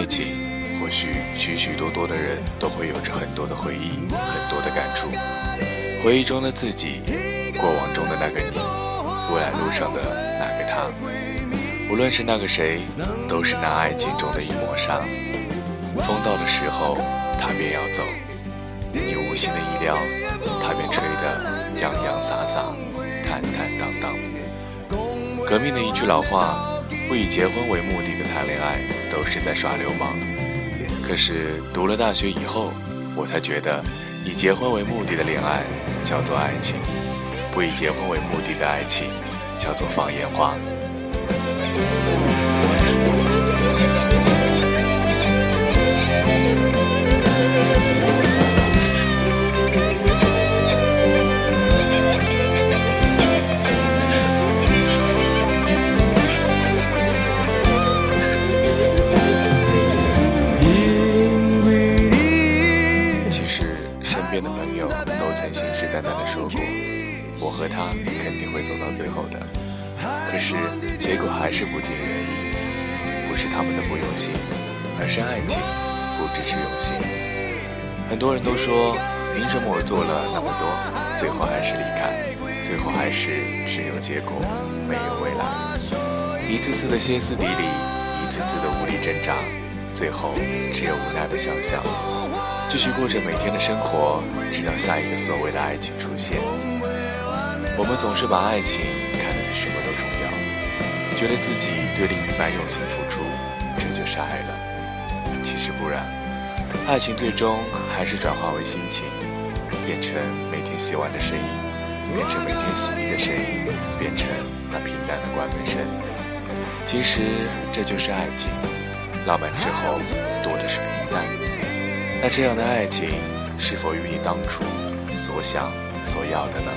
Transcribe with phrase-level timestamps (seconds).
[0.00, 0.28] 爱情，
[0.80, 5.10] 或许许许多多的人都会有着很多的回忆，很多的感触。
[6.02, 7.02] 回忆中的自己，
[7.60, 8.56] 过往中的那个你，
[9.30, 10.00] 未来路上的
[10.40, 10.86] 那个他，
[11.92, 12.80] 无论是那个谁，
[13.28, 15.02] 都是那爱情中的一抹沙。
[15.98, 16.96] 风到的时候，
[17.38, 18.00] 他便要走；
[18.94, 19.98] 你无心的意料，
[20.62, 22.64] 他便吹得洋洋洒洒、
[23.22, 24.10] 坦坦荡荡。
[25.46, 26.69] 革命的一句老话：
[27.10, 28.78] 不以结婚为目的的谈恋爱，
[29.10, 30.16] 都是在耍流氓。
[31.04, 32.72] 可是读了大学以后，
[33.16, 33.82] 我才觉得，
[34.24, 35.64] 以结婚为目的的恋爱
[36.04, 36.76] 叫做爱情，
[37.50, 39.10] 不以结婚为目的的爱情
[39.58, 40.54] 叫做放烟花。
[70.98, 73.30] 结果还是不尽人意。
[73.30, 74.32] 不是他们的不用心，
[75.00, 75.58] 而是爱情
[76.18, 76.94] 不只是用心。
[78.10, 78.96] 很多人都说，
[79.36, 80.66] 凭什么我做了那么多，
[81.16, 82.10] 最后还是离开，
[82.60, 84.34] 最后还是只有结果
[84.88, 85.46] 没有未来。
[86.50, 87.64] 一次次的歇斯底里，
[88.24, 89.36] 一次次的无力挣扎，
[89.94, 90.34] 最后
[90.74, 91.80] 只有无奈的想象，
[92.68, 94.20] 继续过着每天的生活，
[94.52, 96.38] 直到下一个所谓的爱情出现。
[97.78, 98.80] 我们总是把爱情，
[101.20, 103.20] 觉得自己对另一半用心付出，
[103.76, 104.56] 这就是爱了。
[105.42, 106.06] 其实不然，
[106.88, 107.58] 爱情最终
[107.94, 109.04] 还是转化为心情，
[109.84, 110.14] 变成
[110.50, 111.44] 每天洗碗的声音，
[112.14, 114.26] 变成每天洗衣的声音，变成
[114.72, 115.76] 那平淡的关门声。
[116.86, 117.20] 其实
[117.70, 118.50] 这就是爱情，
[119.26, 120.00] 浪漫之后
[120.42, 121.22] 多的是平淡。
[122.22, 123.10] 那这样的爱情，
[123.58, 124.64] 是否与你当初
[125.14, 125.70] 所想
[126.02, 126.72] 所要的呢？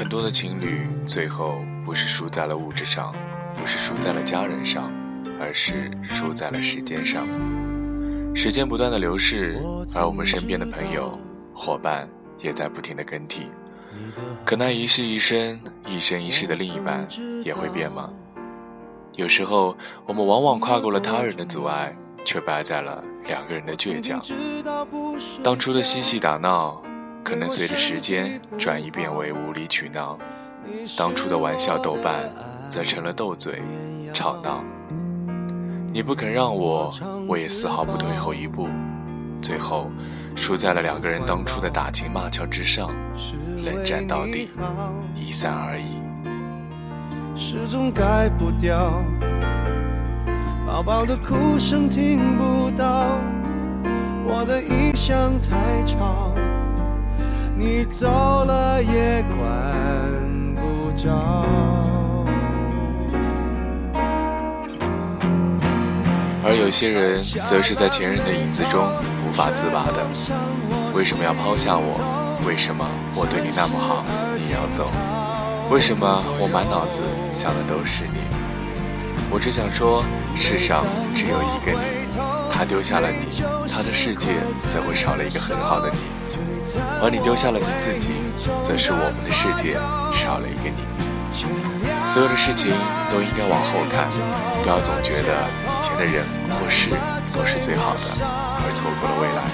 [0.00, 3.14] 很多的情侣最后不是输在了物质上，
[3.54, 4.90] 不是输在了家人上，
[5.38, 7.28] 而是输在了时间上。
[8.34, 9.60] 时间不断的流逝，
[9.94, 11.18] 而我们身边的朋友、
[11.52, 13.50] 伙伴也在不停的更替。
[14.42, 17.06] 可那一世一生、一生一世的另一半
[17.44, 18.08] 也会变吗？
[19.16, 21.94] 有时候，我们往往跨过了他人的阻碍，
[22.24, 24.18] 却败在了两个人的倔强。
[25.44, 26.82] 当初的嬉戏打闹。
[27.30, 30.18] 可能随着时间转移变为无理取闹，
[30.98, 32.28] 当初的玩笑逗伴，
[32.68, 33.62] 则成了斗嘴、
[34.12, 34.64] 吵闹。
[35.92, 36.92] 你不肯让我，
[37.28, 38.68] 我也丝毫不退后一步，
[39.40, 39.88] 最后
[40.34, 42.90] 输在了两个人当初的打情骂俏之上，
[43.64, 44.48] 冷战到底，
[45.14, 46.02] 一散而已。
[47.36, 48.92] 始终改不掉，
[50.66, 53.06] 宝宝的哭声听不到，
[54.26, 56.29] 我的异乡太吵。
[57.60, 59.44] 你走了也管
[60.54, 61.44] 不着。
[66.42, 68.88] 而有些人则是在前任的影子中
[69.28, 70.00] 无法自拔的。
[70.94, 72.00] 为什么要抛下我？
[72.46, 72.82] 为什么
[73.14, 74.06] 我对你那么好，
[74.40, 74.90] 你要走？
[75.70, 78.20] 为什么我满脑子想的都是你？
[79.30, 80.02] 我只想说，
[80.34, 80.82] 世上
[81.14, 82.08] 只有一个你。
[82.50, 84.28] 他丢下了你，他的世界
[84.66, 85.98] 则会少了一个很好的你。
[87.02, 88.12] 而你丢下了你自己，
[88.62, 89.74] 则是我们的世界
[90.12, 90.84] 少了一个你。
[92.04, 92.72] 所有的事情
[93.10, 94.08] 都应该往后看，
[94.62, 95.28] 不要总觉得
[95.66, 96.90] 以前的人或事
[97.32, 98.00] 都是最好的，
[98.64, 99.44] 而错过了未来。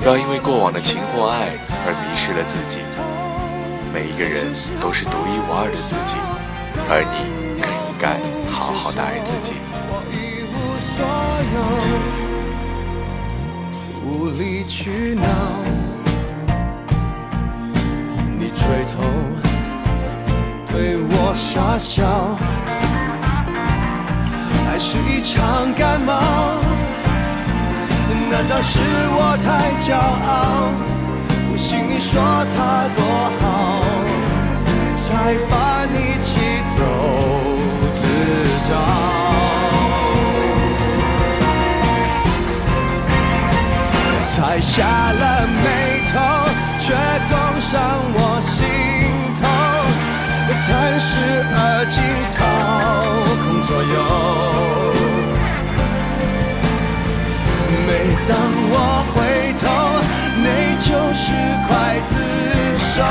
[0.00, 2.80] 不要因为过往的情或爱而迷失了自己。
[3.92, 4.46] 每一个人
[4.80, 6.16] 都是独一无二的自己，
[6.88, 8.16] 而你更应该
[8.50, 9.52] 好好的爱自己。
[10.10, 11.04] 一无所
[11.52, 11.60] 有
[14.04, 15.28] 无理取闹，
[18.72, 19.02] 回头
[20.68, 22.02] 对我傻笑，
[24.66, 26.10] 还是一场感冒？
[28.30, 29.46] 难道是我太
[29.78, 30.72] 骄傲？
[31.50, 33.04] 不信你说他多
[33.40, 33.44] 好，
[34.96, 35.52] 才把
[35.92, 36.30] 你气
[36.74, 36.78] 走
[37.92, 38.00] 自
[38.70, 38.72] 找。
[44.32, 44.82] 才下
[45.20, 45.31] 来
[51.82, 51.98] 而今
[52.30, 52.38] 掏
[53.42, 53.94] 空左右。
[57.88, 57.90] 每
[58.28, 58.30] 当
[58.70, 58.74] 我
[59.10, 59.18] 回
[59.58, 59.66] 头，
[60.38, 60.46] 内
[60.78, 61.26] 疚是
[61.66, 62.14] 刽子
[62.78, 63.02] 手，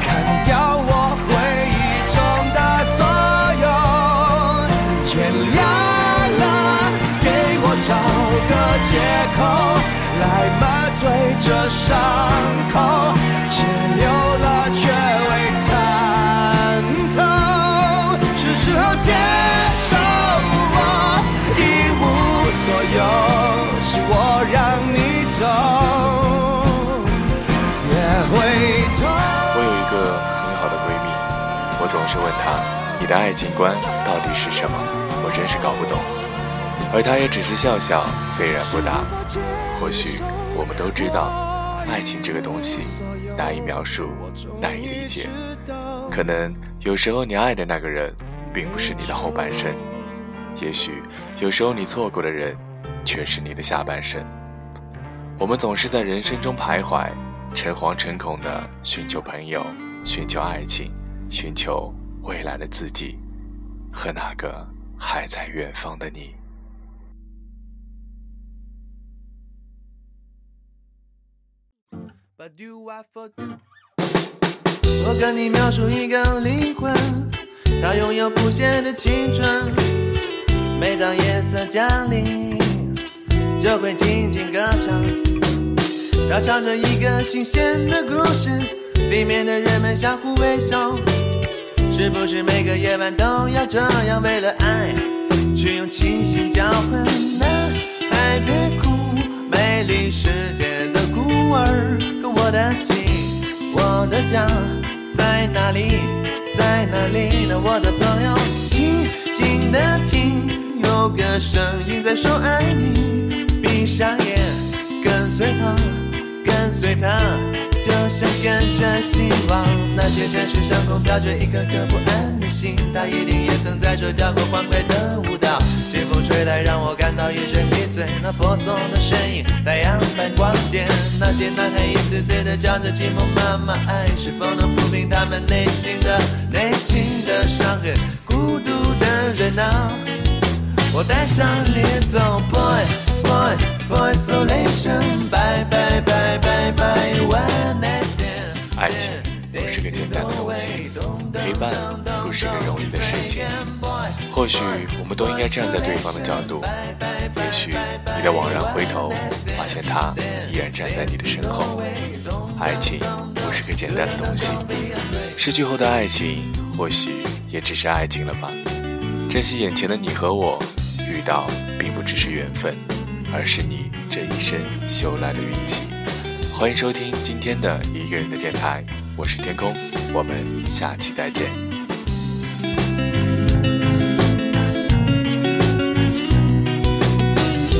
[0.00, 0.06] 砍
[0.44, 0.54] 掉
[0.86, 1.34] 我回
[1.74, 1.82] 忆
[2.14, 2.16] 中
[2.54, 2.58] 的
[2.94, 3.02] 所
[3.64, 3.66] 有。
[5.02, 5.10] 天
[5.50, 5.58] 亮
[6.38, 6.46] 了，
[7.20, 7.26] 给
[7.58, 7.90] 我找
[8.46, 8.54] 个
[8.86, 8.88] 借
[9.34, 9.38] 口。
[10.20, 10.24] 来
[10.60, 10.64] 麻
[10.94, 11.02] 醉
[11.40, 11.98] 这伤
[12.72, 12.74] 口，
[13.50, 13.66] 血
[13.96, 14.06] 流
[14.38, 14.80] 了却
[31.86, 32.58] 我总是问他，
[33.00, 33.72] 你的爱情观
[34.04, 34.76] 到底是什么？
[35.22, 35.96] 我真是搞不懂。
[36.92, 39.04] 而他也只是笑笑，斐然不答。
[39.78, 40.20] 或许
[40.56, 41.30] 我们都知道，
[41.88, 42.80] 爱情这个东西
[43.38, 44.10] 难以描述，
[44.60, 45.28] 难以理解。
[46.10, 48.12] 可能有时候你爱的那个人，
[48.52, 49.70] 并不是你的后半生；
[50.60, 51.00] 也许
[51.38, 52.56] 有时候你错过的人，
[53.04, 54.20] 却是你的下半生。
[55.38, 57.06] 我们总是在人生中徘徊，
[57.54, 59.64] 诚惶诚恐地寻求朋友，
[60.02, 60.90] 寻求爱情，
[61.28, 61.92] 寻求
[62.22, 63.16] 未来的自己，
[63.92, 64.66] 和那个
[64.98, 66.34] 还在远方的你。
[75.08, 76.94] 我跟你描述一个灵魂，
[77.80, 79.72] 它拥有不谢的青春。
[80.78, 82.58] 每当夜色降临，
[83.58, 85.02] 就会静静歌唱。
[86.28, 88.75] 它唱着一个新鲜的故事，
[89.10, 90.96] 里面的人们相互微笑。
[91.92, 94.94] 是不是每个夜晚都要这样，为了爱
[95.54, 97.04] 去用清醒交换？
[97.38, 97.48] 男
[98.10, 98.90] 孩别哭，
[99.50, 101.96] 美丽世界的孤儿。
[102.20, 103.04] 可我的心，
[103.72, 104.46] 我的家
[105.14, 106.00] 在哪里？
[106.52, 107.58] 在哪里呢？
[107.58, 110.48] 我的朋友，静静的听，
[110.82, 113.46] 有个声音在说爱你。
[113.62, 114.38] 闭上眼，
[115.02, 115.74] 跟随他，
[116.44, 117.08] 跟随他，
[117.86, 119.64] 就像跟着希望。
[119.94, 125.62] 那些城市上空飘着一颗颗不安的心，他一定也曾在这跳过欢快的舞蹈。
[125.88, 128.04] 清风吹来，让我感到一阵迷醉。
[128.20, 130.88] 那婆娑的身影，太阳般光洁。
[131.20, 136.20] 那些男孩一次次的叫着寂寞妈妈，爱是否能抚平他们内心的
[136.50, 137.94] 内心的伤痕？
[138.24, 139.92] 孤独的热闹，
[140.92, 142.84] 我带上你走，boy
[143.22, 143.54] boy
[143.88, 145.00] boy，solation
[148.98, 149.12] 情
[149.52, 150.90] 不是个简单的东西，
[151.32, 151.72] 陪伴
[152.22, 153.44] 不是个容易的事情。
[154.30, 154.58] 或许
[154.98, 156.62] 我们都应该站在对方的角度，
[157.36, 159.12] 也许你的惘然回头，
[159.56, 160.14] 发现他
[160.52, 161.82] 依然站在你的身后。
[162.58, 162.98] 爱情
[163.34, 164.50] 不是个简单的东西，
[165.36, 166.42] 失去后的爱情，
[166.76, 168.50] 或许也只是爱情了吧。
[169.30, 170.58] 珍惜眼前的你和我，
[171.00, 171.46] 遇到
[171.78, 172.74] 并不只是缘分，
[173.32, 175.82] 而是你这一生修来的运气。
[176.58, 178.82] 欢迎收听今天的一个人的电台，
[179.14, 179.74] 我是天空，
[180.14, 180.34] 我们
[180.66, 181.52] 下期再见。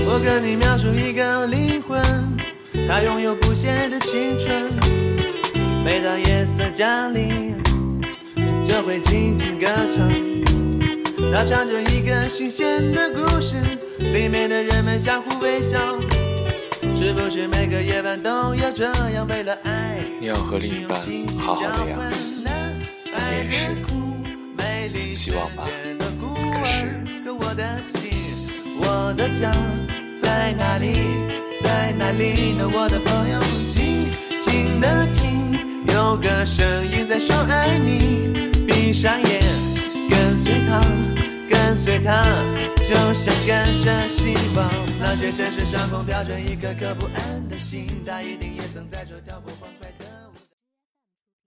[0.05, 2.03] 我跟你描述一个灵魂，
[2.87, 4.71] 它拥有不谢的青春。
[5.83, 7.55] 每当夜色降临，
[8.63, 10.07] 就会静静歌唱。
[11.33, 13.55] 它唱着一个新鲜的故事，
[14.01, 15.99] 里面的人们相互微笑。
[17.07, 19.25] 是不是每个夜晚都要这样？
[19.29, 20.99] 为了爱，你要和另一半
[21.39, 21.97] 好好的呀。
[23.05, 23.13] 你
[23.45, 23.71] 也是，
[25.13, 25.69] 希望吧。
[26.53, 26.89] 可是。
[30.17, 30.95] 在哪里，
[31.61, 32.69] 在哪里呢？
[32.73, 33.39] 我的朋友，
[33.71, 34.11] 静
[34.41, 38.51] 静的听，有个声音在说爱你。
[38.67, 39.41] 闭上眼。
[40.11, 41.16] 跟随它，跟
[41.77, 42.25] 随它，
[42.79, 44.69] 就像跟着希望。
[44.99, 49.86] 那些城市上空飘着一颗颗不安的心，它一定也曾在这跳过欢快。